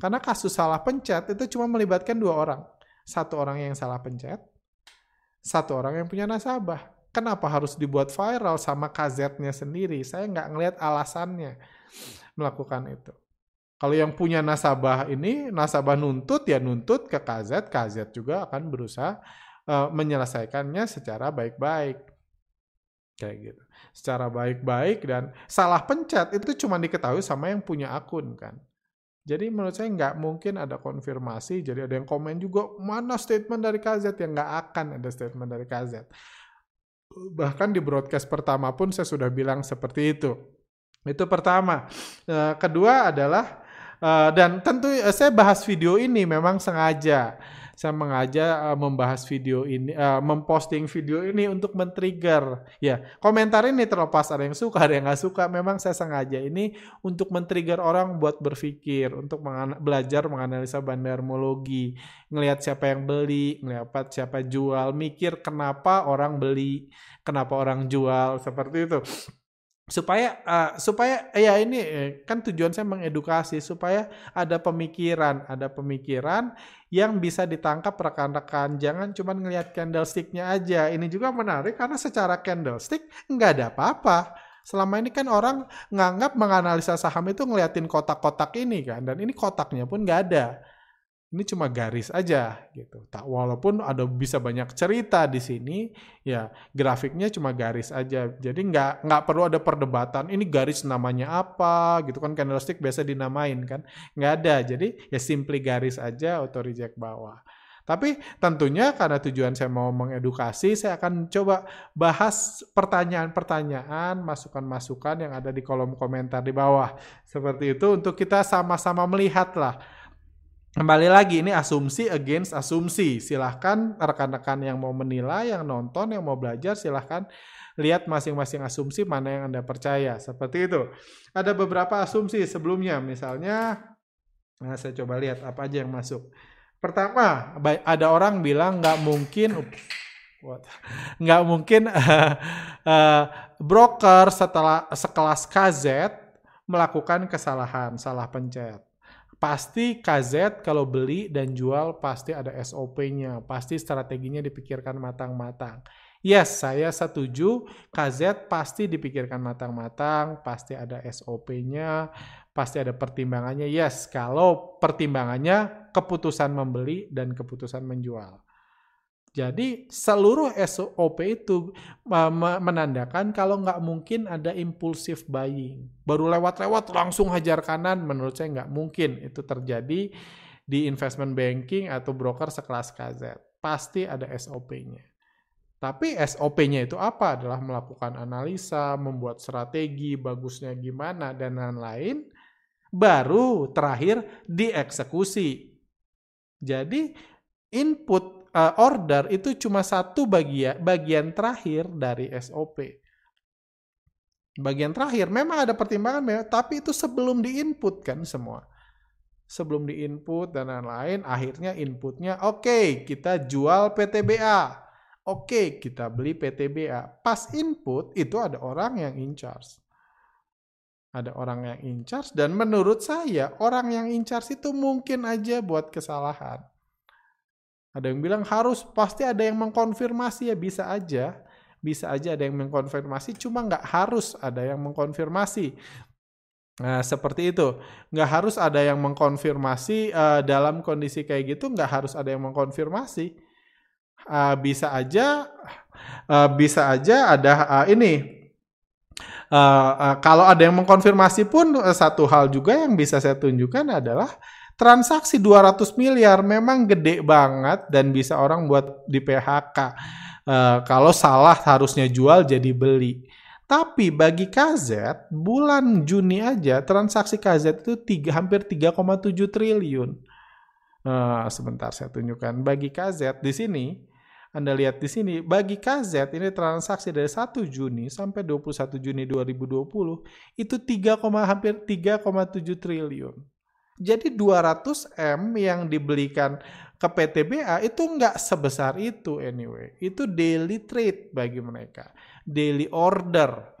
[0.00, 2.60] Karena kasus salah pencet itu cuma melibatkan dua orang.
[3.04, 4.40] Satu orang yang salah pencet
[5.46, 6.90] satu orang yang punya nasabah.
[7.14, 10.02] Kenapa harus dibuat viral sama KZ-nya sendiri?
[10.02, 11.54] Saya nggak ngelihat alasannya
[12.38, 13.12] melakukan itu
[13.76, 19.20] kalau yang punya nasabah ini, nasabah nuntut ya nuntut ke KZ, KZ juga akan berusaha
[19.68, 22.00] uh, menyelesaikannya secara baik-baik.
[23.20, 23.62] Kayak gitu.
[23.92, 28.56] Secara baik-baik dan salah pencet itu cuma diketahui sama yang punya akun kan.
[29.28, 33.82] Jadi menurut saya nggak mungkin ada konfirmasi, jadi ada yang komen juga, mana statement dari
[33.82, 34.16] KZ?
[34.16, 36.06] yang nggak akan ada statement dari KZ.
[37.12, 40.55] Bahkan di broadcast pertama pun saya sudah bilang seperti itu.
[41.06, 41.86] Itu pertama.
[42.26, 43.62] Uh, kedua adalah
[43.96, 47.40] Uh, dan tentu uh, saya bahas video ini memang sengaja.
[47.72, 49.92] Saya mengaja membahas video ini,
[50.24, 52.64] memposting video ini untuk men-trigger.
[52.80, 55.44] Ya, komentar ini terlepas ada yang suka, ada yang nggak suka.
[55.44, 56.72] Memang saya sengaja ini
[57.04, 59.44] untuk men-trigger orang buat berpikir, untuk
[59.80, 62.00] belajar menganalisa bandarmologi,
[62.32, 66.88] ngelihat siapa yang beli, ngelihat siapa jual, mikir kenapa orang beli,
[67.24, 69.00] kenapa orang jual, seperti itu
[69.86, 76.50] supaya uh, supaya ya ini eh, kan tujuan saya mengedukasi supaya ada pemikiran ada pemikiran
[76.90, 78.78] yang bisa ditangkap rekan-rekan.
[78.82, 80.90] Jangan cuma ngelihat candlesticknya aja.
[80.90, 84.18] Ini juga menarik karena secara candlestick nggak ada apa-apa.
[84.66, 85.62] Selama ini kan orang
[85.94, 90.58] nganggap menganalisa saham itu ngeliatin kotak-kotak ini kan dan ini kotaknya pun nggak ada
[91.36, 93.04] ini cuma garis aja gitu.
[93.12, 95.92] Tak walaupun ada bisa banyak cerita di sini,
[96.24, 98.32] ya grafiknya cuma garis aja.
[98.32, 100.32] Jadi nggak nggak perlu ada perdebatan.
[100.32, 103.84] Ini garis namanya apa gitu kan candlestick biasa dinamain kan.
[104.16, 104.54] Nggak ada.
[104.64, 107.36] Jadi ya simply garis aja auto reject bawah.
[107.86, 111.62] Tapi tentunya karena tujuan saya mau mengedukasi, saya akan coba
[111.94, 116.98] bahas pertanyaan-pertanyaan, masukan-masukan yang ada di kolom komentar di bawah.
[117.22, 119.78] Seperti itu untuk kita sama-sama melihat lah
[120.76, 123.16] Kembali lagi ini asumsi against asumsi.
[123.16, 127.24] Silahkan rekan-rekan yang mau menilai, yang nonton, yang mau belajar, silahkan
[127.80, 130.20] lihat masing-masing asumsi mana yang Anda percaya.
[130.20, 130.84] Seperti itu.
[131.32, 133.88] Ada beberapa asumsi sebelumnya, misalnya,
[134.60, 136.28] nah saya coba lihat apa aja yang masuk.
[136.76, 139.56] Pertama, ada orang bilang nggak mungkin,
[141.24, 142.32] nggak mungkin uh,
[142.92, 143.24] uh,
[143.56, 146.12] broker setelah sekelas KZ
[146.68, 148.84] melakukan kesalahan, salah pencet
[149.36, 155.84] pasti KZ kalau beli dan jual pasti ada SOP-nya, pasti strateginya dipikirkan matang-matang.
[156.24, 157.68] Yes, saya setuju.
[157.92, 162.10] KZ pasti dipikirkan matang-matang, pasti ada SOP-nya,
[162.56, 163.68] pasti ada pertimbangannya.
[163.68, 168.45] Yes, kalau pertimbangannya keputusan membeli dan keputusan menjual.
[169.36, 171.68] Jadi seluruh SOP itu
[172.40, 175.92] menandakan kalau nggak mungkin ada impulsif buying.
[176.08, 180.08] Baru lewat-lewat langsung hajar kanan, menurut saya nggak mungkin itu terjadi
[180.64, 183.36] di investment banking atau broker sekelas KZ.
[183.60, 185.04] Pasti ada SOP-nya.
[185.76, 187.36] Tapi SOP-nya itu apa?
[187.36, 192.24] Adalah melakukan analisa, membuat strategi, bagusnya gimana, dan lain-lain.
[192.88, 195.76] Baru terakhir dieksekusi.
[196.56, 197.12] Jadi
[197.76, 203.04] input uh, order itu cuma satu bagian bagian terakhir dari SOP.
[204.56, 208.64] Bagian terakhir memang ada pertimbangan, tapi itu sebelum diinput kan semua.
[209.46, 214.88] Sebelum diinput dan lain-lain, akhirnya inputnya oke okay, kita jual PTBA.
[215.26, 217.18] Oke, okay, kita beli PTBA.
[217.18, 219.82] Pas input itu ada orang yang in charge.
[221.10, 225.58] Ada orang yang in charge dan menurut saya orang yang in charge itu mungkin aja
[225.58, 226.62] buat kesalahan
[227.96, 231.32] ada yang bilang harus pasti ada yang mengkonfirmasi ya bisa aja.
[231.80, 235.72] Bisa aja ada yang mengkonfirmasi, cuma nggak harus ada yang mengkonfirmasi.
[236.82, 237.78] Nah, seperti itu.
[238.12, 243.38] Nggak harus ada yang mengkonfirmasi uh, dalam kondisi kayak gitu, nggak harus ada yang mengkonfirmasi.
[244.26, 245.46] Uh, bisa aja,
[246.26, 248.44] uh, bisa aja ada uh, ini.
[249.46, 254.02] Uh, uh, kalau ada yang mengkonfirmasi pun uh, satu hal juga yang bisa saya tunjukkan
[254.02, 254.34] adalah
[254.76, 259.78] transaksi 200 miliar memang gede banget dan bisa orang buat di PHK.
[260.46, 263.24] Uh, eh, kalau salah harusnya jual jadi beli.
[263.66, 270.14] Tapi bagi KZ, bulan Juni aja transaksi KZ itu tiga, hampir 3,7 triliun.
[271.02, 272.62] Uh, sebentar saya tunjukkan.
[272.62, 273.84] Bagi KZ di sini
[274.54, 279.82] Anda lihat di sini, bagi KZ ini transaksi dari 1 Juni sampai 21 Juni 2020
[280.56, 283.55] itu 3, hampir 3,7 triliun.
[283.96, 286.60] Jadi 200 M yang dibelikan
[286.96, 289.92] ke PTBA itu nggak sebesar itu anyway.
[290.00, 292.12] Itu daily trade bagi mereka.
[292.44, 293.76] Daily order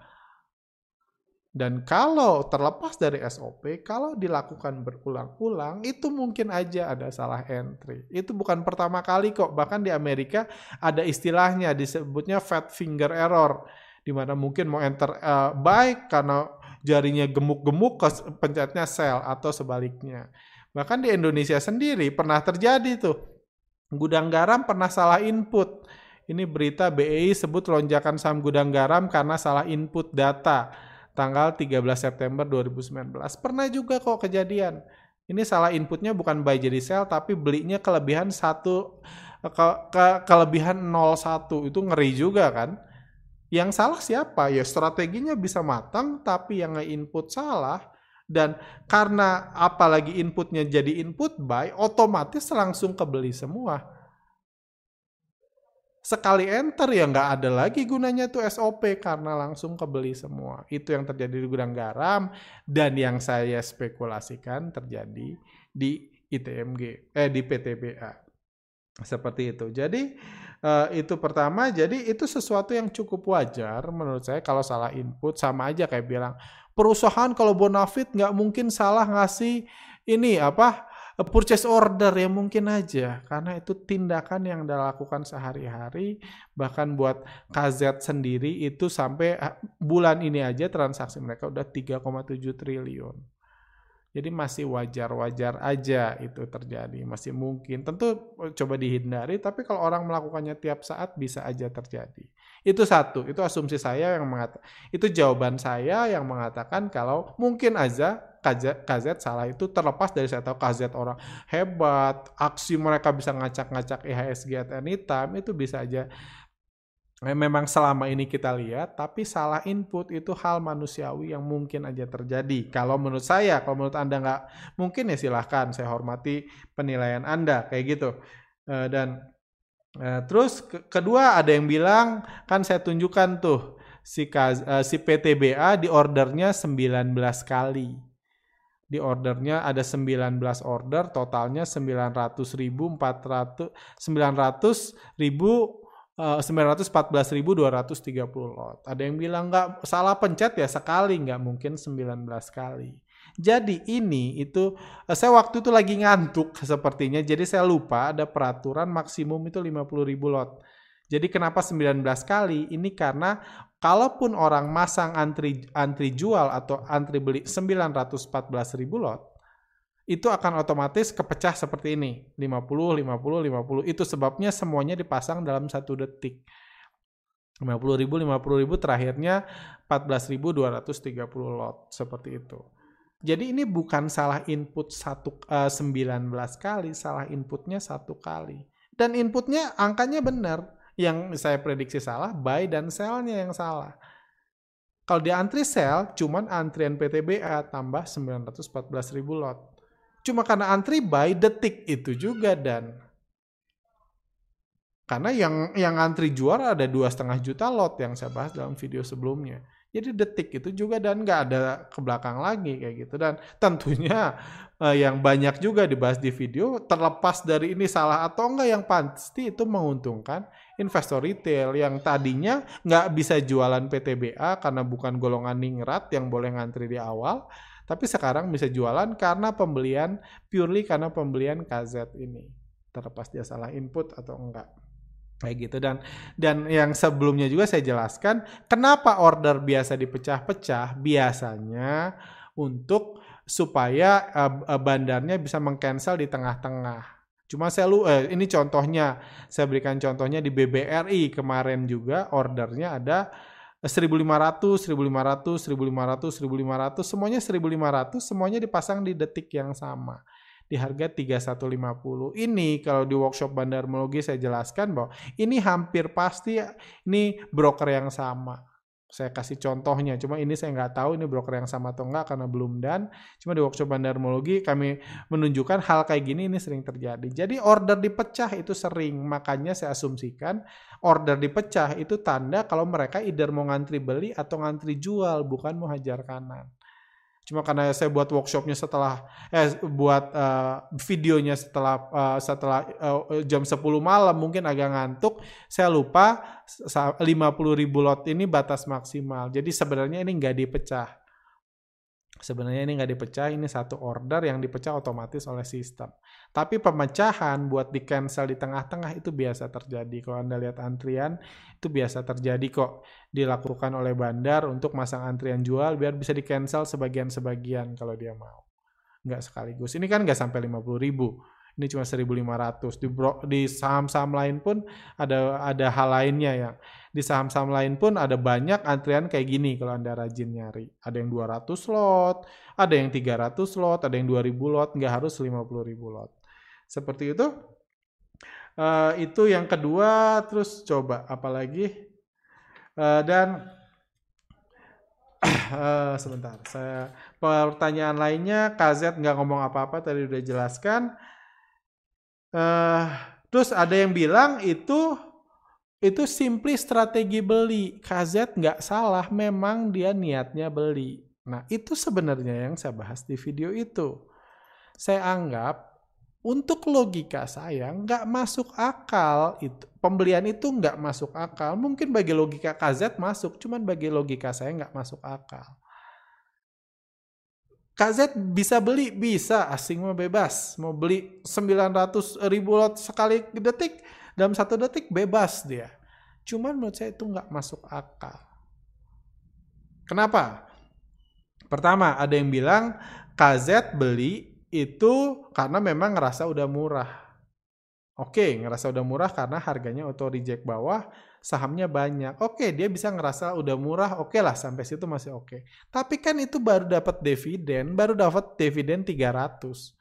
[1.56, 8.04] dan kalau terlepas dari SOP, kalau dilakukan berulang-ulang, itu mungkin aja ada salah entry.
[8.12, 9.56] Itu bukan pertama kali kok.
[9.56, 10.44] Bahkan di Amerika
[10.84, 13.64] ada istilahnya disebutnya fat finger error.
[14.06, 16.46] di mana mungkin mau enter uh, buy karena
[16.86, 17.98] jarinya gemuk-gemuk
[18.38, 20.30] pencetnya sell atau sebaliknya.
[20.70, 23.18] Bahkan di Indonesia sendiri pernah terjadi tuh.
[23.90, 25.82] Gudang garam pernah salah input.
[26.26, 30.74] Ini berita BEI sebut lonjakan saham gudang garam karena salah input data
[31.14, 33.14] tanggal 13 September 2019.
[33.38, 34.82] Pernah juga kok kejadian.
[35.26, 39.02] Ini salah inputnya bukan buy jadi sell tapi belinya kelebihan satu
[39.42, 42.78] ke, ke kelebihan 01 itu ngeri juga kan.
[43.48, 44.50] Yang salah siapa?
[44.50, 47.82] Ya strateginya bisa matang tapi yang nge-input salah
[48.26, 48.58] dan
[48.90, 53.96] karena apalagi inputnya jadi input buy otomatis langsung kebeli semua
[56.06, 60.62] sekali enter ya nggak ada lagi gunanya tuh SOP karena langsung kebeli semua.
[60.70, 62.30] Itu yang terjadi di gudang garam
[62.62, 65.34] dan yang saya spekulasikan terjadi
[65.74, 68.22] di ITMG eh di PTBA.
[69.02, 69.66] Seperti itu.
[69.74, 70.14] Jadi
[70.62, 75.72] uh, itu pertama, jadi itu sesuatu yang cukup wajar menurut saya kalau salah input sama
[75.72, 76.34] aja kayak bilang
[76.76, 79.64] perusahaan kalau bonafit nggak mungkin salah ngasih
[80.04, 80.84] ini apa
[81.24, 86.20] purchase order ya mungkin aja karena itu tindakan yang dilakukan sehari-hari
[86.52, 93.16] bahkan buat KZ sendiri itu sampai ah, bulan ini aja transaksi mereka udah 3,7 triliun.
[94.16, 97.84] Jadi masih wajar-wajar aja itu terjadi, masih mungkin.
[97.84, 102.24] Tentu eh, coba dihindari, tapi kalau orang melakukannya tiap saat bisa aja terjadi.
[102.64, 108.24] Itu satu, itu asumsi saya yang mengatakan, itu jawaban saya yang mengatakan kalau mungkin aja
[108.40, 111.18] KZ, KZ salah itu terlepas dari saya tahu KZ orang
[111.50, 114.96] hebat, aksi mereka bisa ngacak-ngacak IHSG at any
[115.36, 116.08] itu bisa aja
[117.24, 122.68] memang selama ini kita lihat, tapi salah input itu hal manusiawi yang mungkin aja terjadi.
[122.68, 124.40] Kalau menurut saya, kalau menurut Anda nggak
[124.76, 126.44] mungkin ya silahkan, saya hormati
[126.76, 128.20] penilaian Anda, kayak gitu.
[128.68, 129.32] Eh, dan
[129.96, 130.60] eh, terus
[130.92, 134.28] kedua ada yang bilang, kan saya tunjukkan tuh, si,
[134.84, 137.16] si PTBA di ordernya 19
[137.48, 137.96] kali.
[138.86, 145.82] Di ordernya ada 19 order, totalnya 900 ribu, 400, 900 ribu
[146.16, 148.80] uh, 914.230 lot.
[148.84, 152.96] Ada yang bilang nggak salah pencet ya sekali, nggak mungkin 19 kali.
[153.36, 158.88] Jadi ini itu uh, saya waktu itu lagi ngantuk sepertinya, jadi saya lupa ada peraturan
[158.88, 160.64] maksimum itu 50.000 lot.
[161.06, 162.66] Jadi kenapa 19 kali?
[162.74, 163.38] Ini karena
[163.78, 168.26] kalaupun orang masang antri antri jual atau antri beli 914.000
[168.98, 169.35] lot,
[170.06, 172.22] itu akan otomatis kepecah seperti ini.
[172.38, 173.90] 50, 50, 50.
[173.90, 176.46] Itu sebabnya semuanya dipasang dalam satu detik.
[177.58, 179.42] 50 ribu, 50 ribu, terakhirnya
[179.90, 181.26] 14.230
[181.58, 181.90] lot.
[181.90, 182.62] Seperti itu.
[183.18, 186.30] Jadi ini bukan salah input satu, uh, eh, 19
[186.62, 188.62] kali, salah inputnya satu kali.
[188.94, 190.78] Dan inputnya angkanya benar.
[190.96, 193.92] Yang saya prediksi salah, buy dan sell-nya yang salah.
[195.04, 199.75] Kalau di antri sell, cuman antrian PTBA tambah 914 ribu lot.
[200.26, 202.98] Cuma karena antri by detik itu juga dan
[205.06, 209.06] karena yang yang antri juara ada dua setengah juta lot yang saya bahas dalam video
[209.06, 209.62] sebelumnya.
[209.94, 214.34] Jadi detik itu juga dan nggak ada ke belakang lagi kayak gitu dan tentunya
[214.82, 219.54] eh, yang banyak juga dibahas di video terlepas dari ini salah atau enggak yang pasti
[219.54, 220.42] itu menguntungkan
[220.76, 226.90] investor retail yang tadinya nggak bisa jualan PTBA karena bukan golongan ningrat yang boleh ngantri
[226.90, 227.46] di awal
[227.86, 230.18] tapi sekarang bisa jualan karena pembelian
[230.50, 232.50] purely karena pembelian KZ ini.
[232.90, 234.66] Terlepas dia salah input atau enggak.
[235.36, 236.00] Kayak gitu dan
[236.34, 238.40] dan yang sebelumnya juga saya jelaskan
[238.72, 242.16] kenapa order biasa dipecah-pecah biasanya
[242.56, 247.16] untuk supaya uh, bandarnya bisa mengcancel di tengah-tengah.
[247.46, 253.30] Cuma saya lu eh, ini contohnya saya berikan contohnya di BBRI kemarin juga ordernya ada
[253.84, 260.24] 1500, 1500, 1500, 1500, semuanya 1500, semuanya dipasang di detik yang sama
[260.66, 262.34] di harga 3150.
[262.34, 266.58] Ini kalau di workshop bandarmologi saya jelaskan bahwa ini hampir pasti
[267.06, 268.58] ini broker yang sama.
[269.06, 272.46] Saya kasih contohnya, cuma ini saya nggak tahu ini broker yang sama atau nggak karena
[272.50, 273.06] belum dan.
[273.38, 274.98] Cuma di workshop bandarmologi kami
[275.30, 277.24] menunjukkan hal kayak gini ini sering terjadi.
[277.30, 280.58] Jadi order dipecah itu sering, makanya saya asumsikan
[281.06, 285.86] order dipecah itu tanda kalau mereka either mau ngantri beli atau ngantri jual, bukan mau
[285.86, 286.66] hajar kanan.
[287.46, 289.22] Cuma karena saya buat workshopnya setelah
[289.54, 295.38] eh buat uh, videonya setelah uh, setelah uh, jam 10 malam mungkin agak ngantuk,
[295.70, 297.22] saya lupa 50
[297.78, 299.54] ribu lot ini batas maksimal.
[299.54, 301.08] Jadi sebenarnya ini nggak dipecah.
[302.42, 306.10] Sebenarnya ini nggak dipecah, ini satu order yang dipecah otomatis oleh sistem.
[306.52, 310.16] Tapi pemecahan buat di cancel di tengah-tengah itu biasa terjadi.
[310.24, 311.36] Kalau Anda lihat antrian,
[311.76, 313.06] itu biasa terjadi kok.
[313.28, 318.64] Dilakukan oleh bandar untuk masang antrian jual biar bisa di cancel sebagian-sebagian kalau dia mau.
[319.22, 319.94] Nggak sekaligus.
[319.96, 321.36] Ini kan nggak sampai 50 ribu
[321.76, 323.08] ini cuma 1.500 di
[323.44, 324.80] di saham-saham lain pun
[325.20, 326.70] ada ada hal lainnya ya
[327.12, 331.28] di saham-saham lain pun ada banyak antrian kayak gini kalau anda rajin nyari ada yang
[331.28, 332.48] 200 lot
[332.80, 336.30] ada yang 300 lot ada yang 2000 lot nggak harus 50.000 lot
[336.86, 337.46] seperti itu
[338.78, 341.92] uh, itu yang kedua terus coba apalagi
[342.96, 343.66] uh, dan
[345.74, 351.14] uh, sebentar saya pertanyaan lainnya KZ nggak ngomong apa-apa tadi udah jelaskan
[352.56, 353.04] Uh,
[353.52, 355.12] terus ada yang bilang itu
[356.00, 358.00] itu simply strategi beli.
[358.00, 361.20] KZ nggak salah, memang dia niatnya beli.
[361.44, 364.24] Nah itu sebenarnya yang saya bahas di video itu.
[364.96, 365.95] Saya anggap
[366.46, 371.74] untuk logika saya nggak masuk akal itu pembelian itu nggak masuk akal.
[371.74, 375.66] Mungkin bagi logika KZ masuk, cuman bagi logika saya nggak masuk akal.
[377.98, 379.10] KZ bisa beli?
[379.10, 380.78] Bisa, asing mau bebas.
[380.78, 383.98] Mau beli 900 ribu lot sekali detik,
[384.38, 385.90] dalam satu detik bebas dia.
[386.46, 388.38] Cuman menurut saya itu nggak masuk akal.
[390.06, 390.70] Kenapa?
[391.66, 392.94] Pertama, ada yang bilang
[393.34, 397.10] KZ beli itu karena memang ngerasa udah murah.
[398.16, 401.04] Oke, ngerasa udah murah karena harganya auto reject bawah,
[401.44, 402.40] sahamnya banyak.
[402.40, 405.60] Oke, dia bisa ngerasa udah murah, oke lah sampai situ masih oke.
[405.92, 409.92] Tapi kan itu baru dapat dividen, baru dapat dividen 300.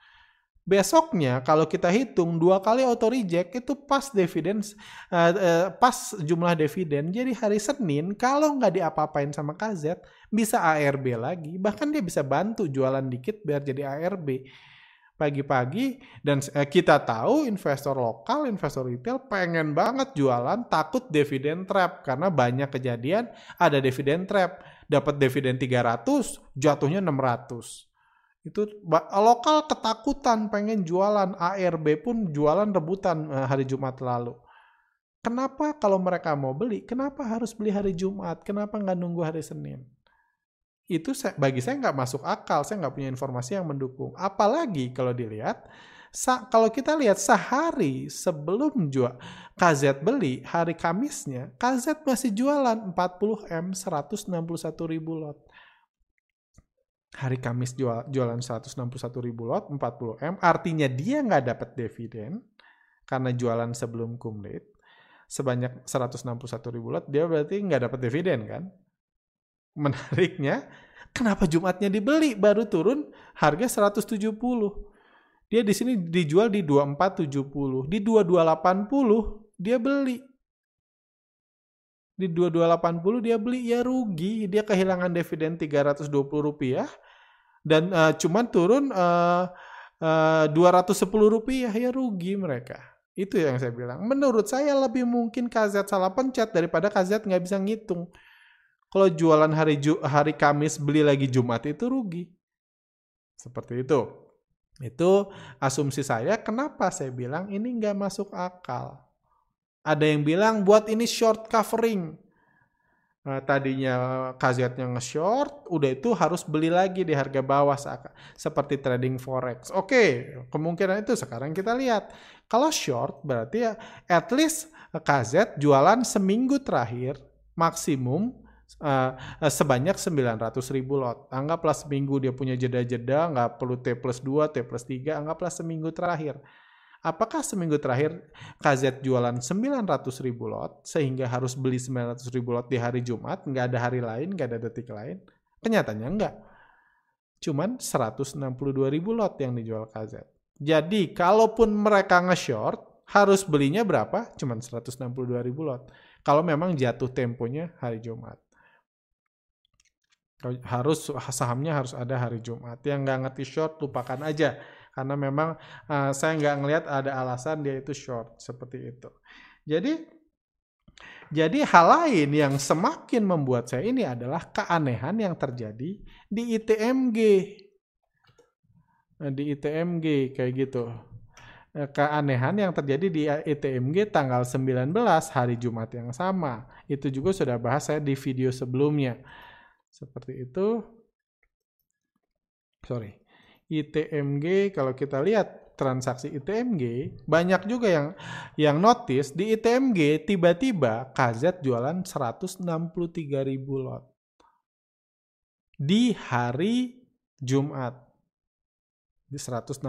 [0.65, 4.65] Besoknya kalau kita hitung dua kali auto reject itu pas dividen
[5.13, 7.13] uh, uh, pas jumlah dividen.
[7.13, 10.01] Jadi hari Senin kalau nggak diapa-apain sama KZ
[10.33, 11.61] bisa ARB lagi.
[11.61, 14.41] Bahkan dia bisa bantu jualan dikit biar jadi ARB
[15.15, 22.03] pagi-pagi dan eh, kita tahu investor lokal, investor retail pengen banget jualan takut dividen trap
[22.03, 24.59] karena banyak kejadian ada dividen trap
[24.91, 26.03] dapat dividen 300
[26.57, 27.94] jatuhnya 600
[28.45, 28.61] itu
[29.09, 31.33] lokal ketakutan pengen jualan.
[31.33, 34.37] ARB pun jualan rebutan eh, hari Jumat lalu.
[35.25, 38.45] Kenapa kalau mereka mau beli kenapa harus beli hari Jumat?
[38.45, 39.81] Kenapa nggak nunggu hari Senin?
[40.85, 44.13] Itu saya, bagi saya nggak masuk akal, saya nggak punya informasi yang mendukung.
[44.13, 45.65] Apalagi kalau dilihat,
[46.13, 49.17] sa, kalau kita lihat sehari sebelum jual
[49.57, 55.41] KZ beli, hari Kamisnya, KZ masih jualan 40M 161 ribu lot.
[57.15, 58.75] Hari Kamis jual, jualan 161
[59.23, 62.43] ribu lot, 40M, artinya dia nggak dapat dividen,
[63.07, 64.67] karena jualan sebelum kumlit,
[65.31, 68.63] sebanyak 161 ribu lot, dia berarti nggak dapat dividen kan?
[69.75, 70.65] menariknya,
[71.11, 74.15] kenapa Jumatnya dibeli baru turun harga 170.
[75.51, 80.17] Dia di sini dijual di 2470, di 2280 dia beli.
[82.15, 86.07] Di 2280 dia beli ya rugi, dia kehilangan dividen 320
[86.39, 86.87] rupiah
[87.65, 89.49] dan uh, cuman turun uh,
[89.97, 92.77] uh, 210 rupiah ya rugi mereka.
[93.17, 94.05] Itu yang saya bilang.
[94.05, 98.05] Menurut saya lebih mungkin KZ salah pencet daripada KZ nggak bisa ngitung.
[98.93, 102.29] Kalau jualan hari Ju hari Kamis beli lagi Jumat itu rugi.
[103.33, 104.07] Seperti itu.
[104.83, 106.37] Itu asumsi saya.
[106.37, 108.99] Kenapa saya bilang ini nggak masuk akal?
[109.81, 112.19] Ada yang bilang buat ini short covering.
[113.25, 113.95] Nah, tadinya
[114.37, 117.73] KZ-nya nge-short, udah itu harus beli lagi di harga bawah
[118.37, 119.73] seperti trading forex.
[119.73, 122.13] Oke, kemungkinan itu sekarang kita lihat.
[122.45, 123.73] Kalau short berarti ya
[124.05, 127.17] at least KZ jualan seminggu terakhir
[127.57, 128.29] maksimum
[128.77, 129.17] uh,
[129.49, 131.25] sebanyak 900 ribu lot.
[131.33, 135.89] Anggaplah seminggu dia punya jeda-jeda, nggak perlu T plus 2, T plus 3, anggaplah seminggu
[135.89, 136.37] terakhir.
[137.05, 138.17] Apakah seminggu terakhir
[138.57, 143.69] KZ jualan 900 ribu lot sehingga harus beli 900 ribu lot di hari Jumat, nggak
[143.69, 145.21] ada hari lain, nggak ada detik lain?
[145.61, 146.33] Kenyataannya enggak.
[147.45, 150.25] Cuman 162 ribu lot yang dijual KZ.
[150.57, 154.33] Jadi kalaupun mereka nge-short, harus belinya berapa?
[154.33, 155.93] Cuman 162 ribu lot.
[156.25, 158.41] Kalau memang jatuh temponya hari Jumat.
[160.45, 162.77] harus sahamnya harus ada hari Jumat.
[162.85, 164.61] Yang nggak ngerti short lupakan aja
[164.95, 165.59] karena memang
[165.91, 169.11] uh, saya nggak ngelihat ada alasan dia itu short seperti itu.
[169.67, 169.93] Jadi
[171.33, 175.99] jadi hal lain yang semakin membuat saya ini adalah keanehan yang terjadi
[176.31, 177.19] di ITMG.
[179.19, 180.87] Di ITMG kayak gitu.
[181.75, 184.95] Eh, keanehan yang terjadi di ITMG tanggal 19
[185.27, 186.71] hari Jumat yang sama.
[186.87, 189.19] Itu juga sudah bahas saya di video sebelumnya.
[189.91, 190.79] Seperti itu.
[192.85, 193.24] Sorry.
[193.69, 198.07] ITMG kalau kita lihat transaksi ITMG banyak juga yang
[198.55, 202.63] yang notice di ITMG tiba-tiba KZ jualan 163
[203.43, 204.07] ribu lot
[205.75, 207.03] di hari
[207.35, 207.99] Jumat
[209.27, 209.81] di 163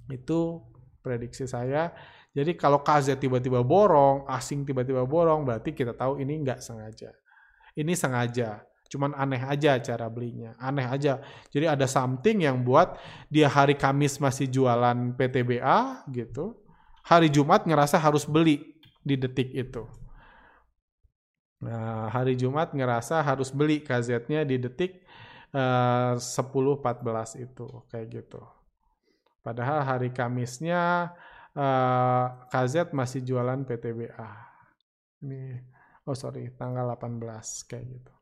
[0.07, 0.63] Itu
[1.03, 1.91] prediksi saya.
[2.31, 7.11] Jadi kalau KZ tiba-tiba borong, asing tiba-tiba borong, berarti kita tahu ini nggak sengaja.
[7.75, 12.99] Ini sengaja cuman aneh aja cara belinya aneh aja jadi ada something yang buat
[13.31, 16.59] dia hari Kamis masih jualan PTBA gitu
[17.05, 19.85] hari Jumat ngerasa harus beli di detik itu.
[21.61, 25.05] Nah, hari Jumat ngerasa harus beli KZ-nya di detik
[25.53, 28.41] uh, 10.14 itu, kayak gitu.
[29.45, 31.13] Padahal hari Kamisnya
[31.55, 34.31] uh, KZ masih jualan PTBA.
[35.21, 35.59] Ini,
[36.07, 38.13] oh sorry, tanggal 18, kayak gitu.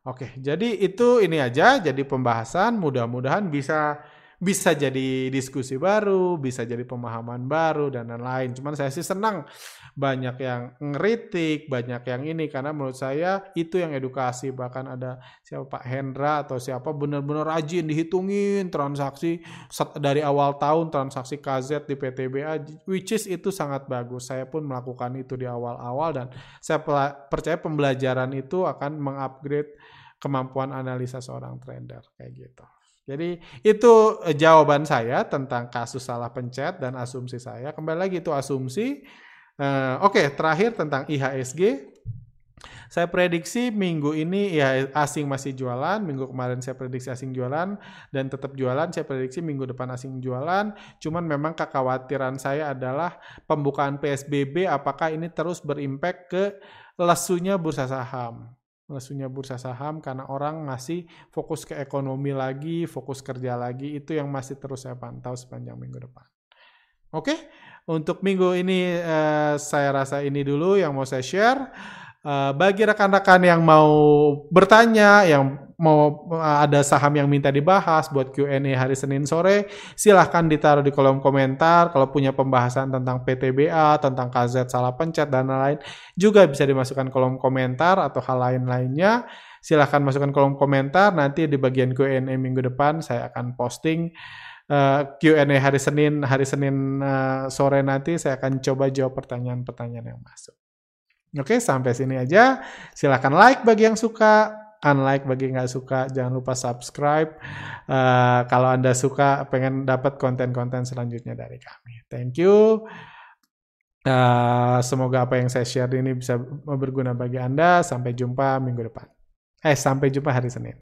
[0.00, 2.80] Oke, jadi itu ini aja, jadi pembahasan.
[2.80, 4.00] Mudah-mudahan bisa
[4.40, 8.56] bisa jadi diskusi baru, bisa jadi pemahaman baru dan lain-lain.
[8.56, 9.44] Cuman saya sih senang
[9.92, 14.48] banyak yang ngeritik, banyak yang ini karena menurut saya itu yang edukasi.
[14.48, 19.44] Bahkan ada siapa Pak Hendra atau siapa benar-benar rajin dihitungin transaksi
[20.00, 24.32] dari awal tahun transaksi KZ di PTBA which is itu sangat bagus.
[24.32, 26.26] Saya pun melakukan itu di awal-awal dan
[26.64, 26.80] saya
[27.28, 29.76] percaya pembelajaran itu akan mengupgrade
[30.16, 32.64] kemampuan analisa seorang trader kayak gitu.
[33.10, 37.74] Jadi itu eh, jawaban saya tentang kasus salah pencet dan asumsi saya.
[37.74, 39.02] Kembali lagi itu asumsi.
[39.60, 41.90] Uh, Oke, okay, terakhir tentang IHSG.
[42.90, 47.78] Saya prediksi minggu ini ya asing masih jualan, minggu kemarin saya prediksi asing jualan
[48.10, 48.90] dan tetap jualan.
[48.90, 50.74] Saya prediksi minggu depan asing jualan.
[50.98, 56.44] Cuman memang kekhawatiran saya adalah pembukaan PSBB apakah ini terus berimpact ke
[56.98, 58.59] lesunya bursa saham
[58.90, 64.26] lesunya bursa saham karena orang masih fokus ke ekonomi lagi, fokus kerja lagi, itu yang
[64.26, 66.26] masih terus saya pantau sepanjang minggu depan.
[67.14, 67.34] Oke,
[67.86, 71.70] untuk minggu ini uh, saya rasa ini dulu yang mau saya share.
[72.20, 73.88] Uh, bagi rekan-rekan yang mau
[74.52, 80.44] bertanya, yang mau uh, ada saham yang minta dibahas buat Q&A hari Senin sore, silahkan
[80.44, 81.88] ditaruh di kolom komentar.
[81.88, 85.80] Kalau punya pembahasan tentang PTBA, tentang KZ salah pencet dan lain-lain,
[86.12, 89.24] juga bisa dimasukkan kolom komentar atau hal lain-lainnya.
[89.64, 91.16] Silahkan masukkan kolom komentar.
[91.16, 94.12] Nanti di bagian Q&A minggu depan saya akan posting
[94.68, 100.20] uh, Q&A hari Senin, hari Senin uh, sore nanti saya akan coba jawab pertanyaan-pertanyaan yang
[100.20, 100.54] masuk.
[101.38, 102.58] Oke, sampai sini aja.
[102.90, 106.08] Silahkan like bagi yang suka, unlike bagi nggak suka.
[106.10, 107.36] Jangan lupa subscribe.
[107.88, 112.04] Uh, kalau Anda suka, pengen dapat konten-konten selanjutnya dari kami.
[112.08, 112.84] Thank you.
[114.00, 117.84] Uh, semoga apa yang saya share ini bisa berguna bagi Anda.
[117.84, 119.06] Sampai jumpa minggu depan.
[119.60, 120.76] Eh, sampai jumpa hari Senin.